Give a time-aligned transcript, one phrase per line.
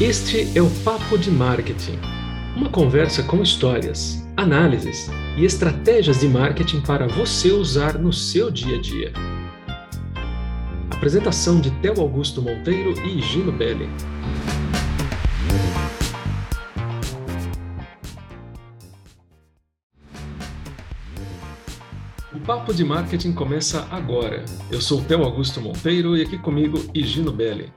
[0.00, 1.98] Este é o Papo de Marketing,
[2.56, 8.78] uma conversa com histórias, análises e estratégias de marketing para você usar no seu dia
[8.78, 9.12] a dia.
[10.88, 13.90] Apresentação de Theo Augusto Monteiro e Gino Belli.
[22.32, 24.44] O Papo de Marketing começa agora.
[24.70, 27.72] Eu sou Theo Augusto Monteiro e aqui comigo Higino Belli.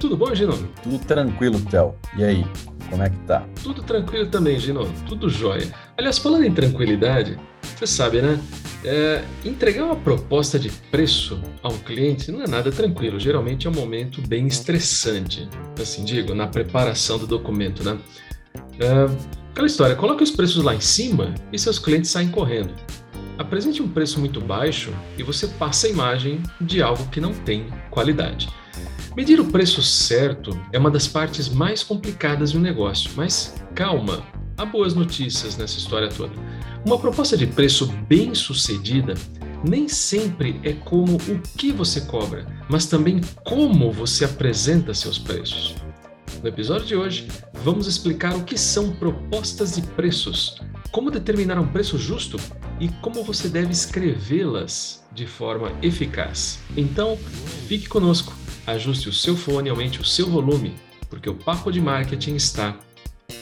[0.00, 0.56] Tudo bom, Gino?
[0.82, 1.94] Tudo tranquilo, Theo.
[2.16, 2.46] E aí,
[2.88, 3.46] como é que tá?
[3.62, 4.90] Tudo tranquilo também, Gino.
[5.06, 5.70] Tudo jóia.
[5.96, 7.38] Aliás, falando em tranquilidade,
[7.76, 8.40] você sabe, né?
[8.82, 13.20] É, entregar uma proposta de preço a um cliente não é nada tranquilo.
[13.20, 15.46] Geralmente é um momento bem estressante.
[15.78, 17.98] Assim digo, na preparação do documento, né?
[18.80, 19.04] É,
[19.52, 22.72] aquela história, coloque os preços lá em cima e seus clientes saem correndo.
[23.36, 27.66] Apresente um preço muito baixo e você passa a imagem de algo que não tem
[27.90, 28.48] qualidade.
[29.16, 34.24] Medir o preço certo é uma das partes mais complicadas do negócio, mas calma,
[34.56, 36.32] há boas notícias nessa história toda.
[36.86, 39.14] Uma proposta de preço bem sucedida
[39.68, 45.74] nem sempre é como o que você cobra, mas também como você apresenta seus preços.
[46.40, 47.28] No episódio de hoje,
[47.64, 50.56] vamos explicar o que são propostas de preços,
[50.92, 52.38] como determinar um preço justo
[52.78, 56.60] e como você deve escrevê-las de forma eficaz.
[56.76, 57.18] Então,
[57.66, 58.32] fique conosco
[58.72, 60.74] ajuste o seu fone e aumente o seu volume,
[61.08, 62.78] porque o Papo de Marketing está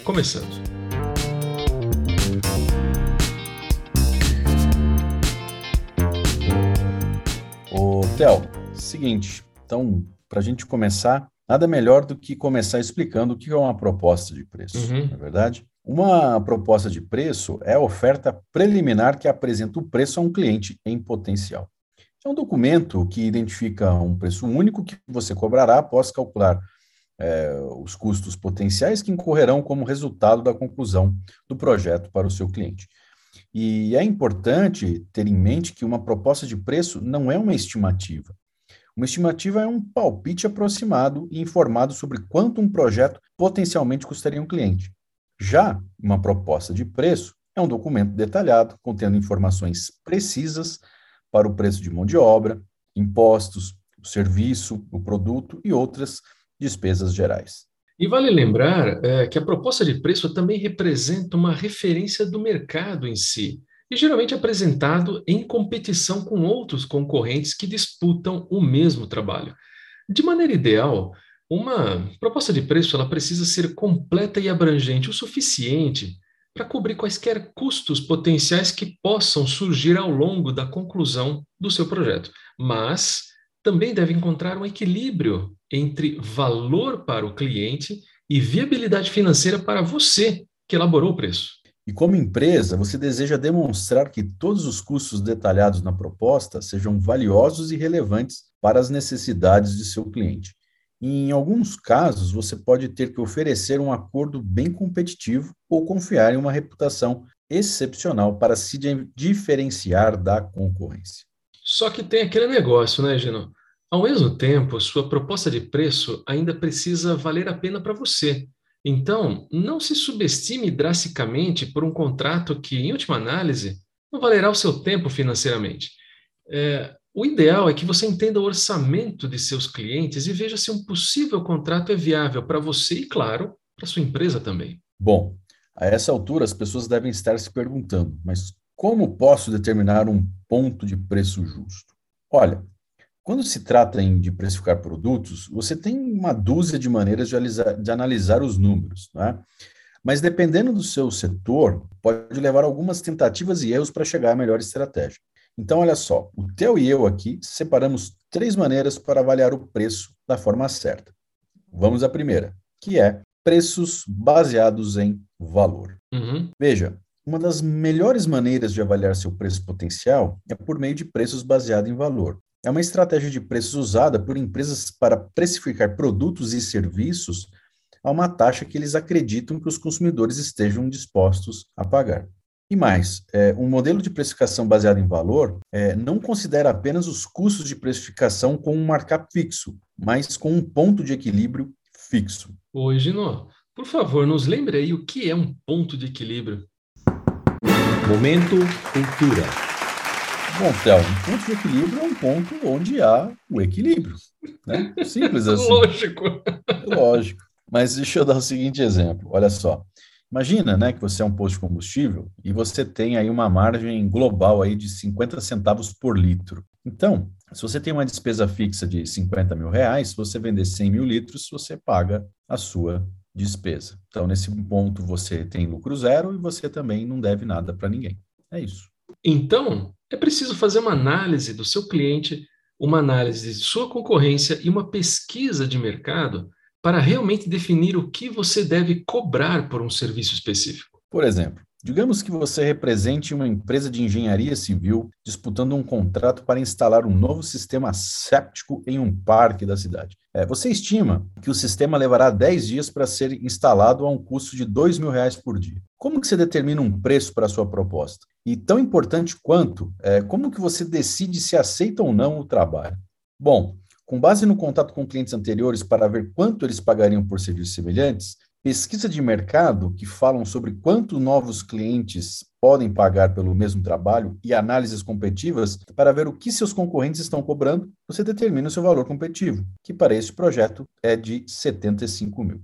[0.05, 0.49] começando.
[7.71, 8.43] Ô, Theo,
[8.75, 13.57] seguinte, então, para a gente começar, nada melhor do que começar explicando o que é
[13.57, 15.07] uma proposta de preço, uhum.
[15.07, 15.67] não é verdade?
[15.85, 20.79] Uma proposta de preço é a oferta preliminar que apresenta o preço a um cliente
[20.85, 21.71] em potencial.
[22.25, 26.61] É um documento que identifica um preço único que você cobrará após calcular
[27.19, 31.15] é, os custos potenciais que incorrerão como resultado da conclusão
[31.49, 32.89] do projeto para o seu cliente.
[33.55, 38.35] E é importante ter em mente que uma proposta de preço não é uma estimativa.
[38.97, 44.47] Uma estimativa é um palpite aproximado e informado sobre quanto um projeto potencialmente custaria um
[44.47, 44.93] cliente.
[45.41, 50.81] Já uma proposta de preço é um documento detalhado, contendo informações precisas
[51.31, 52.61] para o preço de mão de obra,
[52.97, 56.21] impostos, o serviço, o produto e outras
[56.61, 57.67] despesas gerais.
[57.99, 63.07] E vale lembrar é, que a proposta de preço também representa uma referência do mercado
[63.07, 69.55] em si, e geralmente apresentado em competição com outros concorrentes que disputam o mesmo trabalho.
[70.09, 71.13] De maneira ideal,
[71.51, 76.19] uma proposta de preço ela precisa ser completa e abrangente o suficiente
[76.59, 82.33] para cobrir quaisquer custos potenciais que possam surgir ao longo da conclusão do seu projeto.
[82.59, 83.27] Mas
[83.63, 90.45] também deve encontrar um equilíbrio entre valor para o cliente e viabilidade financeira para você
[90.67, 91.53] que elaborou o preço.
[91.87, 97.71] E como empresa, você deseja demonstrar que todos os custos detalhados na proposta sejam valiosos
[97.71, 100.58] e relevantes para as necessidades de seu cliente.
[101.01, 106.37] Em alguns casos, você pode ter que oferecer um acordo bem competitivo ou confiar em
[106.37, 108.79] uma reputação excepcional para se
[109.15, 111.25] diferenciar da concorrência.
[111.63, 113.53] Só que tem aquele negócio, né, Gino?
[113.91, 118.49] Ao mesmo tempo, sua proposta de preço ainda precisa valer a pena para você.
[118.85, 123.79] Então, não se subestime drasticamente por um contrato que, em última análise,
[124.13, 125.93] não valerá o seu tempo financeiramente.
[126.51, 130.71] É, o ideal é que você entenda o orçamento de seus clientes e veja se
[130.71, 134.81] um possível contrato é viável para você e, claro, para sua empresa também.
[135.01, 135.37] Bom,
[135.75, 140.87] a essa altura as pessoas devem estar se perguntando, mas como posso determinar um ponto
[140.87, 141.93] de preço justo?
[142.31, 142.65] Olha,
[143.25, 147.73] quando se trata em, de precificar produtos, você tem uma dúzia de maneiras de, analisar,
[147.83, 149.39] de analisar os números, não é?
[150.05, 154.61] Mas dependendo do seu setor, pode levar algumas tentativas e erros para chegar à melhor
[154.61, 155.19] estratégia.
[155.59, 160.15] Então, olha só, o Theo e eu aqui separamos três maneiras para avaliar o preço
[160.27, 161.13] da forma certa.
[161.73, 165.99] Vamos à primeira, que é preços baseados em valor.
[166.15, 166.51] Uhum.
[166.61, 166.97] Veja,
[167.27, 171.91] uma das melhores maneiras de avaliar seu preço potencial é por meio de preços baseados
[171.91, 172.39] em valor.
[172.65, 177.49] É uma estratégia de preços usada por empresas para precificar produtos e serviços
[178.03, 182.29] a uma taxa que eles acreditam que os consumidores estejam dispostos a pagar.
[182.71, 187.25] E mais, é, um modelo de precificação baseado em valor é, não considera apenas os
[187.25, 192.55] custos de precificação com um markup fixo, mas com um ponto de equilíbrio fixo.
[192.75, 193.49] Oi, Gino.
[193.75, 196.67] Por favor, nos lembre aí o que é um ponto de equilíbrio.
[198.07, 198.57] Momento
[198.93, 199.45] Cultura.
[200.59, 204.17] Bom, Théo, um ponto de equilíbrio é um ponto onde há o equilíbrio.
[204.67, 204.93] Né?
[205.05, 205.69] Simples assim.
[205.69, 206.43] Lógico.
[206.87, 207.43] Lógico.
[207.71, 209.31] Mas deixa eu dar o seguinte exemplo.
[209.33, 209.85] Olha só.
[210.31, 214.09] Imagina, né, que você é um posto de combustível e você tem aí uma margem
[214.09, 216.63] global aí de 50 centavos por litro.
[216.85, 220.91] Então, se você tem uma despesa fixa de 50 mil reais, se você vender 100
[220.91, 223.99] mil litros, você paga a sua despesa.
[224.09, 228.19] Então, nesse ponto, você tem lucro zero e você também não deve nada para ninguém.
[228.51, 228.89] É isso.
[229.25, 232.47] Então, é preciso fazer uma análise do seu cliente,
[232.79, 236.51] uma análise de sua concorrência e uma pesquisa de mercado
[236.83, 241.01] para realmente definir o que você deve cobrar por um serviço específico.
[241.11, 246.61] Por exemplo, digamos que você represente uma empresa de engenharia civil disputando um contrato para
[246.61, 250.17] instalar um novo sistema séptico em um parque da cidade.
[250.35, 254.55] É, você estima que o sistema levará 10 dias para ser instalado a um custo
[254.55, 255.83] de R$ mil reais por dia.
[255.97, 258.27] Como que você determina um preço para a sua proposta?
[258.47, 262.97] E tão importante quanto, é, como que você decide se aceita ou não o trabalho?
[263.41, 263.77] Bom,
[264.09, 268.39] com base no contato com clientes anteriores para ver quanto eles pagariam por serviços semelhantes,
[268.63, 274.55] pesquisa de mercado que falam sobre quanto novos clientes podem pagar pelo mesmo trabalho e
[274.55, 279.05] análises competitivas para ver o que seus concorrentes estão cobrando, você determina o seu valor
[279.05, 282.63] competitivo, que para esse projeto é de 75 mil.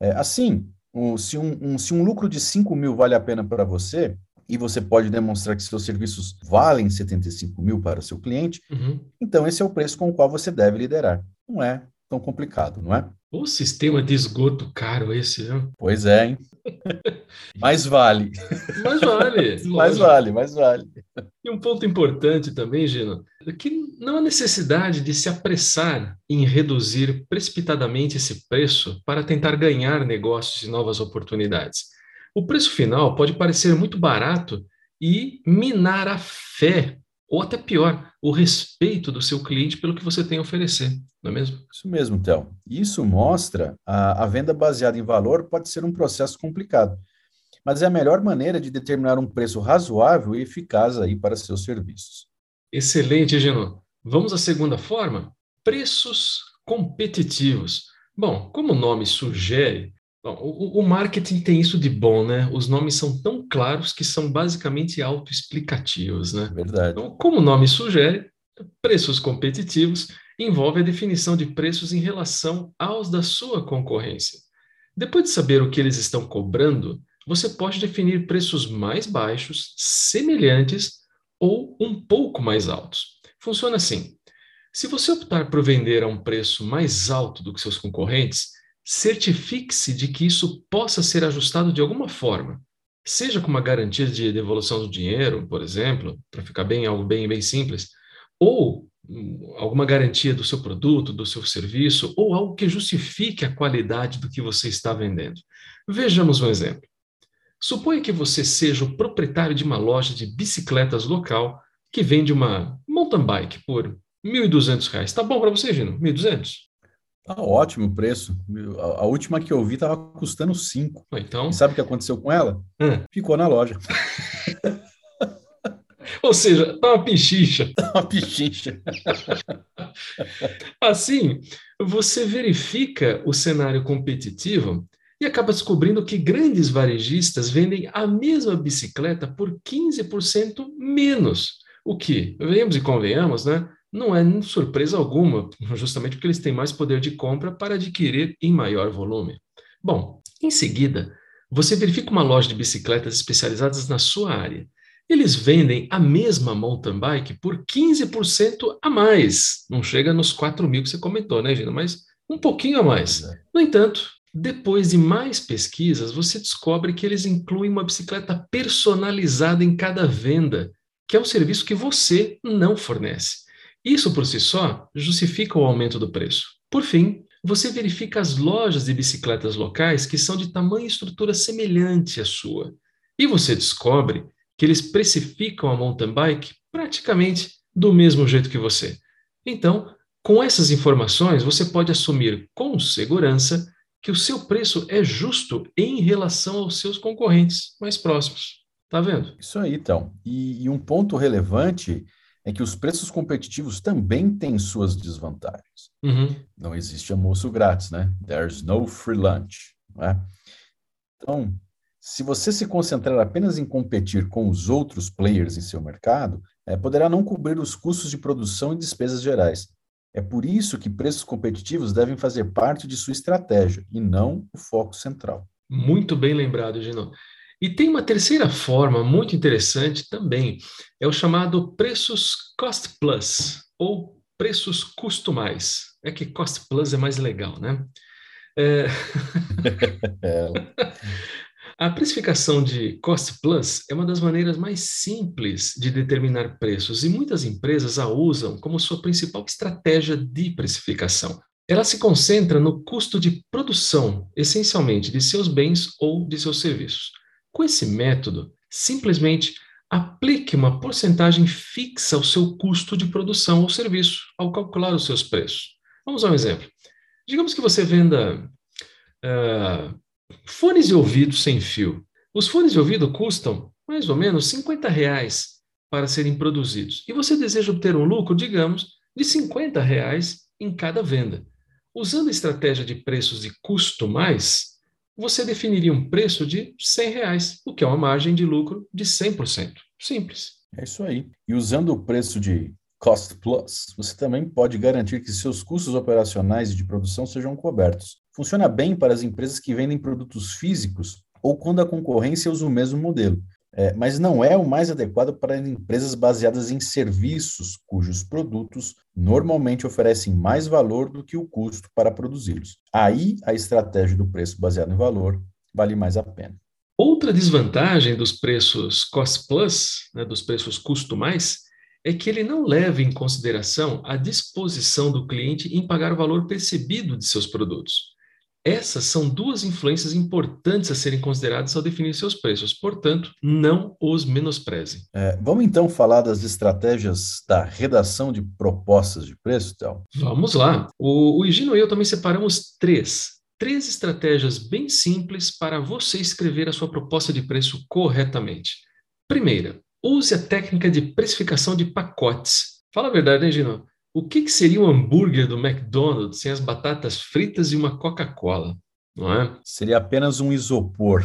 [0.00, 0.68] É, assim,
[1.16, 4.56] se, um, um, se um lucro de 5 mil vale a pena para você, e
[4.56, 9.00] você pode demonstrar que seus serviços valem 75 mil para o seu cliente, uhum.
[9.20, 11.24] então esse é o preço com o qual você deve liderar.
[11.48, 13.08] Não é tão complicado, não é?
[13.30, 15.70] O sistema de esgoto caro esse, viu?
[15.76, 16.38] Pois é, hein?
[17.58, 18.30] mais vale.
[18.84, 19.64] Mais vale.
[19.68, 20.88] mais vale, mais vale.
[21.44, 26.46] E um ponto importante também, Gino, é que não há necessidade de se apressar em
[26.46, 31.95] reduzir precipitadamente esse preço para tentar ganhar negócios e novas oportunidades.
[32.36, 34.62] O preço final pode parecer muito barato
[35.00, 40.22] e minar a fé, ou até pior, o respeito do seu cliente pelo que você
[40.22, 40.90] tem a oferecer,
[41.22, 41.58] não é mesmo?
[41.72, 42.54] Isso mesmo, Théo.
[42.68, 46.98] Isso mostra a, a venda baseada em valor pode ser um processo complicado,
[47.64, 51.64] mas é a melhor maneira de determinar um preço razoável e eficaz aí para seus
[51.64, 52.26] serviços.
[52.70, 53.82] Excelente, Geno.
[54.04, 55.32] Vamos à segunda forma?
[55.64, 57.86] Preços competitivos.
[58.14, 59.95] Bom, como o nome sugere,
[60.30, 62.48] o, o, marketing tem isso de bom, né?
[62.52, 66.50] Os nomes são tão claros que são basicamente autoexplicativos, né?
[66.54, 66.90] Verdade.
[66.92, 68.30] Então, como o nome sugere,
[68.80, 70.08] preços competitivos
[70.38, 74.38] envolve a definição de preços em relação aos da sua concorrência.
[74.96, 81.00] Depois de saber o que eles estão cobrando, você pode definir preços mais baixos, semelhantes
[81.40, 83.20] ou um pouco mais altos.
[83.40, 84.16] Funciona assim:
[84.72, 88.55] se você optar por vender a um preço mais alto do que seus concorrentes,
[88.86, 92.62] certifique-se de que isso possa ser ajustado de alguma forma,
[93.04, 97.26] seja com uma garantia de devolução do dinheiro, por exemplo, para ficar bem algo bem
[97.26, 97.88] bem simples,
[98.38, 103.52] ou hum, alguma garantia do seu produto, do seu serviço, ou algo que justifique a
[103.52, 105.40] qualidade do que você está vendendo.
[105.88, 106.88] Vejamos um exemplo.
[107.60, 111.60] Suponha que você seja o proprietário de uma loja de bicicletas local
[111.90, 113.96] que vende uma mountain bike por R$
[114.48, 115.02] 1.200.
[115.02, 115.98] Está bom para você, Gino?
[115.98, 116.66] 1.200?
[117.26, 118.36] Tá ótimo o preço.
[118.78, 121.04] A, a, última que eu vi estava custando 5.
[121.14, 121.50] Então...
[121.50, 122.62] E sabe o que aconteceu com ela?
[122.80, 123.02] Hum.
[123.12, 123.76] Ficou na loja.
[126.22, 127.70] Ou seja, tá uma pichicha.
[127.74, 128.80] Tá uma pichicha.
[130.80, 131.40] assim,
[131.80, 134.86] você verifica o cenário competitivo
[135.20, 141.56] e acaba descobrindo que grandes varejistas vendem a mesma bicicleta por 15% menos.
[141.84, 143.68] O que, venhamos e convenhamos, né?
[143.96, 148.52] Não é surpresa alguma, justamente porque eles têm mais poder de compra para adquirir em
[148.52, 149.40] maior volume.
[149.82, 151.16] Bom, em seguida,
[151.50, 154.68] você verifica uma loja de bicicletas especializadas na sua área.
[155.08, 159.64] Eles vendem a mesma mountain bike por 15% a mais.
[159.70, 161.70] Não chega nos 4 mil que você comentou, né, Gina?
[161.70, 163.22] Mas um pouquinho a mais.
[163.22, 163.40] É.
[163.54, 169.74] No entanto, depois de mais pesquisas, você descobre que eles incluem uma bicicleta personalizada em
[169.74, 170.70] cada venda,
[171.08, 173.45] que é um serviço que você não fornece.
[173.86, 176.44] Isso por si só justifica o aumento do preço.
[176.68, 181.32] Por fim, você verifica as lojas de bicicletas locais que são de tamanho e estrutura
[181.32, 182.74] semelhante à sua.
[183.16, 184.26] E você descobre
[184.58, 188.98] que eles precificam a mountain bike praticamente do mesmo jeito que você.
[189.46, 195.62] Então, com essas informações, você pode assumir com segurança que o seu preço é justo
[195.76, 198.64] em relação aos seus concorrentes mais próximos.
[198.90, 199.36] Tá vendo?
[199.38, 200.12] Isso aí, então.
[200.24, 202.04] E, e um ponto relevante
[202.46, 205.90] é que os preços competitivos também têm suas desvantagens.
[206.00, 206.36] Uhum.
[206.56, 208.12] Não existe almoço grátis, né?
[208.24, 209.74] There's no free lunch.
[209.96, 210.16] Né?
[211.16, 211.52] Então,
[212.00, 216.76] se você se concentrar apenas em competir com os outros players em seu mercado, é,
[216.76, 219.68] poderá não cobrir os custos de produção e despesas gerais.
[220.14, 224.56] É por isso que preços competitivos devem fazer parte de sua estratégia e não o
[224.56, 225.48] foco central.
[225.68, 227.10] Muito bem lembrado, Gino.
[227.60, 230.58] E tem uma terceira forma muito interessante também,
[231.00, 235.96] é o chamado preços cost plus, ou preços custo mais.
[236.04, 237.84] É que cost plus é mais legal, né?
[238.58, 238.86] É...
[241.78, 247.08] A precificação de cost plus é uma das maneiras mais simples de determinar preços e
[247.10, 251.38] muitas empresas a usam como sua principal estratégia de precificação.
[251.68, 257.10] Ela se concentra no custo de produção, essencialmente de seus bens ou de seus serviços.
[257.56, 259.54] Com esse método, simplesmente
[259.88, 265.22] aplique uma porcentagem fixa ao seu custo de produção ou serviço ao calcular os seus
[265.22, 265.70] preços.
[266.04, 266.68] Vamos a um exemplo.
[267.26, 268.44] Digamos que você venda
[269.24, 269.98] uh,
[270.44, 272.06] Fones de ouvido sem fio.
[272.34, 277.04] Os fones de ouvido custam mais ou menos 50 reais para serem produzidos.
[277.08, 281.42] E você deseja obter um lucro, digamos, de 50 reais em cada venda.
[281.94, 284.75] Usando a estratégia de preços de custo mais,
[285.16, 289.04] você definiria um preço de 100 reais, o que é uma margem de lucro de
[289.04, 289.72] 100%.
[290.00, 290.56] Simples.
[290.76, 291.26] É isso aí.
[291.48, 296.70] E usando o preço de Cost Plus, você também pode garantir que seus custos operacionais
[296.70, 298.18] e de produção sejam cobertos.
[298.34, 302.70] Funciona bem para as empresas que vendem produtos físicos ou quando a concorrência usa o
[302.70, 303.42] mesmo modelo,
[303.76, 309.86] é, mas não é o mais adequado para empresas baseadas em serviços cujos produtos normalmente
[309.86, 312.78] oferecem mais valor do que o custo para produzi-los.
[312.90, 315.42] Aí a estratégia do preço baseado em valor
[315.74, 316.56] vale mais a pena.
[316.96, 321.58] Outra desvantagem dos preços cost plus, né, dos preços custo mais,
[322.02, 326.46] é que ele não leva em consideração a disposição do cliente em pagar o valor
[326.46, 328.15] percebido de seus produtos.
[328.66, 334.24] Essas são duas influências importantes a serem consideradas ao definir seus preços, portanto, não os
[334.24, 335.02] menosprezem.
[335.14, 340.02] É, vamos então falar das estratégias da redação de propostas de preço, então?
[340.16, 340.88] Vamos lá.
[340.98, 343.36] O, o Higino e eu também separamos três.
[343.58, 348.84] Três estratégias bem simples para você escrever a sua proposta de preço corretamente.
[349.28, 352.82] Primeira, Use a técnica de precificação de pacotes.
[352.94, 353.84] Fala a verdade, hein, Gino?
[354.16, 358.74] O que, que seria um hambúrguer do McDonald's sem as batatas fritas e uma Coca-Cola?
[359.14, 359.58] Não é?
[359.62, 361.22] Seria apenas um isopor.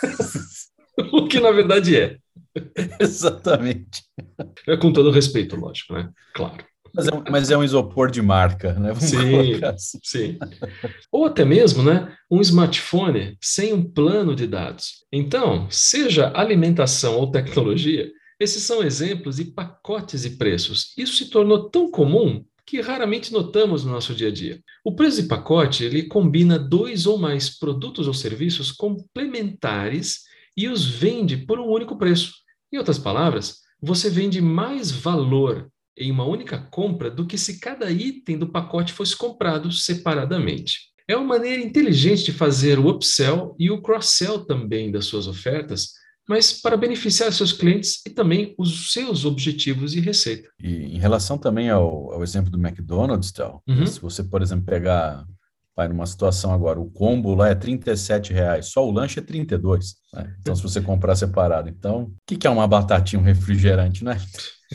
[1.12, 2.16] o que na verdade é.
[2.98, 4.04] Exatamente.
[4.66, 6.08] É com todo respeito, lógico, né?
[6.32, 6.64] Claro.
[6.94, 8.94] Mas é, um, mas é um isopor de marca, né?
[8.94, 9.98] Vamos sim, assim.
[10.02, 10.38] sim.
[11.12, 15.04] Ou até mesmo, né, um smartphone sem um plano de dados.
[15.12, 20.94] Então, seja alimentação ou tecnologia, esses são exemplos de pacotes e preços.
[20.96, 24.62] Isso se tornou tão comum que raramente notamos no nosso dia a dia.
[24.82, 30.20] O preço de pacote ele combina dois ou mais produtos ou serviços complementares
[30.56, 32.32] e os vende por um único preço.
[32.72, 37.90] Em outras palavras, você vende mais valor em uma única compra do que se cada
[37.90, 40.90] item do pacote fosse comprado separadamente.
[41.06, 45.94] É uma maneira inteligente de fazer o upsell e o cross-sell também das suas ofertas,
[46.30, 50.48] mas para beneficiar seus clientes e também os seus objetivos de receita.
[50.62, 53.84] E em relação também ao, ao exemplo do McDonald's, tal, uhum.
[53.84, 55.26] se você, por exemplo, pegar
[55.76, 59.96] vai numa situação agora, o combo lá é 37 reais, só o lanche é 32.
[60.14, 60.36] Né?
[60.40, 64.16] Então, se você comprar separado, então, o que, que é uma batatinha, um refrigerante, né?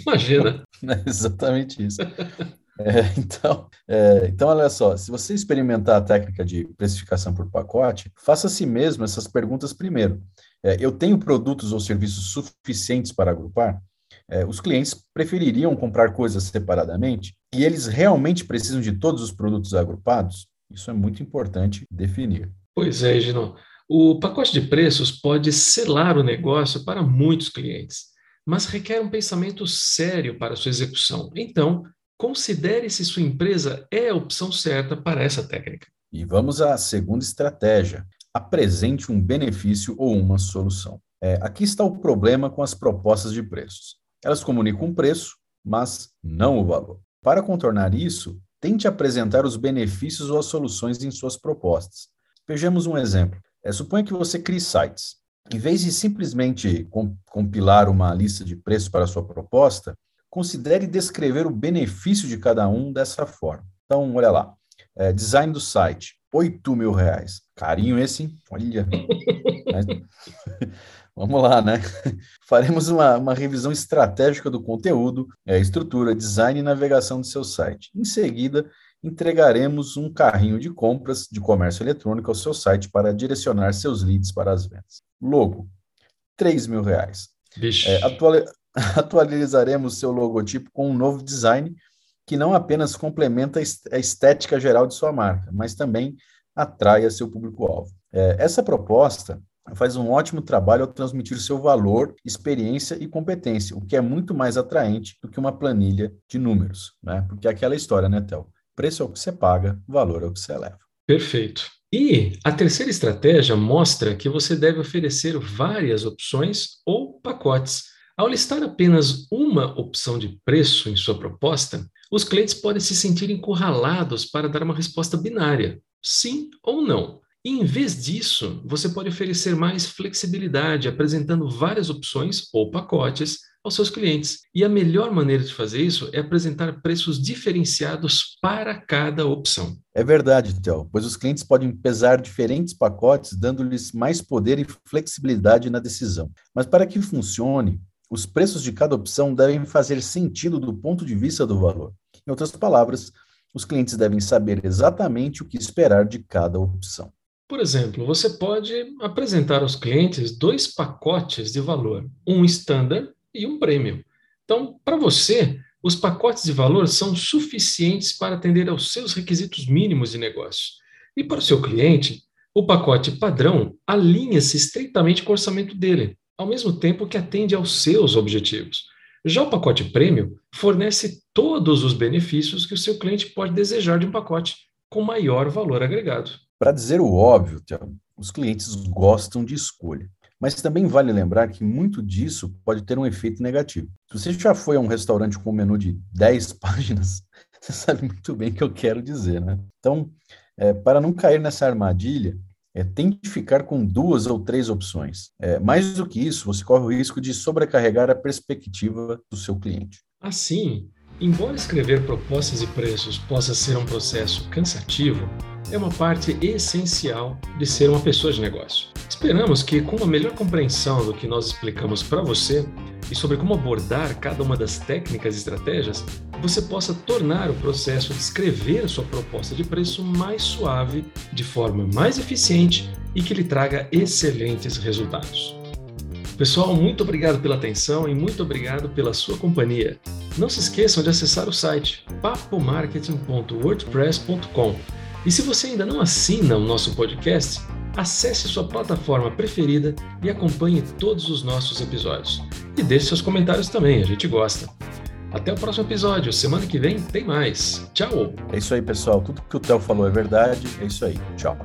[0.05, 0.61] Imagina.
[0.83, 2.01] é exatamente isso.
[2.77, 8.11] É, então, é, então, olha só, se você experimentar a técnica de precificação por pacote,
[8.17, 10.21] faça a si mesmo essas perguntas primeiro.
[10.65, 13.79] É, eu tenho produtos ou serviços suficientes para agrupar?
[14.27, 17.35] É, os clientes prefeririam comprar coisas separadamente?
[17.53, 20.47] E eles realmente precisam de todos os produtos agrupados?
[20.71, 22.51] Isso é muito importante definir.
[22.73, 23.55] Pois é, Gino.
[23.87, 29.65] O pacote de preços pode selar o negócio para muitos clientes mas requer um pensamento
[29.65, 31.31] sério para sua execução.
[31.35, 31.83] Então,
[32.17, 35.87] considere se sua empresa é a opção certa para essa técnica.
[36.11, 38.05] E vamos à segunda estratégia.
[38.35, 40.99] Apresente um benefício ou uma solução.
[41.21, 43.95] É, aqui está o problema com as propostas de preços.
[44.23, 46.99] Elas comunicam o preço, mas não o valor.
[47.21, 52.09] Para contornar isso, tente apresentar os benefícios ou as soluções em suas propostas.
[52.47, 53.39] Vejamos um exemplo.
[53.63, 55.23] É, suponha que você crie sites
[55.53, 56.87] em vez de simplesmente
[57.25, 59.95] compilar uma lista de preços para a sua proposta,
[60.29, 63.65] considere descrever o benefício de cada um dessa forma.
[63.85, 64.53] Então, olha lá.
[64.97, 67.41] É, design do site, 8 mil reais.
[67.55, 68.37] Carinho esse, hein?
[68.51, 68.85] Olha.
[71.15, 71.81] Vamos lá, né?
[72.45, 77.89] Faremos uma, uma revisão estratégica do conteúdo, é, estrutura, design e navegação do seu site.
[77.95, 78.69] Em seguida,
[79.01, 84.33] entregaremos um carrinho de compras de comércio eletrônico ao seu site para direcionar seus leads
[84.33, 85.03] para as vendas.
[85.21, 85.69] Logo,
[86.35, 87.29] 3 mil reais.
[87.87, 88.43] É, atuali
[88.97, 91.73] atualizaremos seu logotipo com um novo design
[92.25, 96.15] que não apenas complementa a estética geral de sua marca, mas também
[96.55, 97.91] atrai a seu público-alvo.
[98.11, 99.41] É, essa proposta
[99.73, 104.33] faz um ótimo trabalho ao transmitir seu valor, experiência e competência, o que é muito
[104.33, 107.25] mais atraente do que uma planilha de números, né?
[107.27, 108.47] Porque é aquela história, né, Théo?
[108.75, 110.77] Preço é o que você paga, valor é o que você leva.
[111.07, 111.63] Perfeito.
[111.91, 117.94] E a terceira estratégia mostra que você deve oferecer várias opções ou pacotes.
[118.17, 123.29] Ao listar apenas uma opção de preço em sua proposta, os clientes podem se sentir
[123.29, 127.19] encurralados para dar uma resposta binária, sim ou não.
[127.43, 133.75] E em vez disso, você pode oferecer mais flexibilidade, apresentando várias opções ou pacotes aos
[133.75, 134.39] seus clientes.
[134.53, 139.77] E a melhor maneira de fazer isso é apresentar preços diferenciados para cada opção.
[139.93, 145.69] É verdade, Théo, pois os clientes podem pesar diferentes pacotes, dando-lhes mais poder e flexibilidade
[145.69, 146.31] na decisão.
[146.53, 151.15] Mas para que funcione, os preços de cada opção devem fazer sentido do ponto de
[151.15, 151.93] vista do valor.
[152.27, 153.11] Em outras palavras,
[153.53, 157.11] os clientes devem saber exatamente o que esperar de cada opção.
[157.47, 163.59] Por exemplo, você pode apresentar aos clientes dois pacotes de valor, um standard e um
[163.59, 164.01] premium.
[164.43, 170.11] Então, para você, os pacotes de valor são suficientes para atender aos seus requisitos mínimos
[170.11, 170.73] de negócio.
[171.15, 176.47] E para o seu cliente, o pacote padrão alinha-se estreitamente com o orçamento dele, ao
[176.47, 178.83] mesmo tempo que atende aos seus objetivos.
[179.23, 184.05] Já o pacote premium fornece todos os benefícios que o seu cliente pode desejar de
[184.05, 184.55] um pacote
[184.89, 186.31] com maior valor agregado.
[186.59, 187.61] Para dizer o óbvio,
[188.15, 190.09] os clientes gostam de escolha.
[190.39, 193.87] Mas também vale lembrar que muito disso pode ter um efeito negativo.
[194.11, 197.23] Se você já foi a um restaurante com um menu de 10 páginas,
[197.59, 199.57] você sabe muito bem o que eu quero dizer, né?
[199.79, 200.11] Então,
[200.57, 202.37] é, para não cair nessa armadilha,
[202.75, 205.29] é, tente ficar com duas ou três opções.
[205.39, 209.55] É, mais do que isso, você corre o risco de sobrecarregar a perspectiva do seu
[209.55, 210.01] cliente.
[210.19, 210.89] Assim,
[211.21, 215.25] embora escrever propostas e preços possa ser um processo cansativo,
[215.71, 218.87] é uma parte essencial de ser uma pessoa de negócio.
[219.09, 222.65] Esperamos que, com uma melhor compreensão do que nós explicamos para você
[223.11, 226.03] e sobre como abordar cada uma das técnicas e estratégias,
[226.41, 231.87] você possa tornar o processo de escrever sua proposta de preço mais suave, de forma
[231.93, 235.55] mais eficiente e que lhe traga excelentes resultados.
[236.37, 239.97] Pessoal, muito obrigado pela atenção e muito obrigado pela sua companhia.
[240.37, 244.75] Não se esqueçam de acessar o site papomarketing.wordpress.com
[245.25, 247.61] e se você ainda não assina o nosso podcast,
[247.97, 252.43] acesse sua plataforma preferida e acompanhe todos os nossos episódios.
[252.77, 254.69] E deixe seus comentários também, a gente gosta.
[255.31, 256.31] Até o próximo episódio.
[256.31, 257.89] Semana que vem tem mais.
[257.93, 258.33] Tchau!
[258.53, 259.21] É isso aí, pessoal.
[259.21, 260.65] Tudo que o Theo falou é verdade.
[260.79, 261.19] É isso aí.
[261.35, 261.57] Tchau.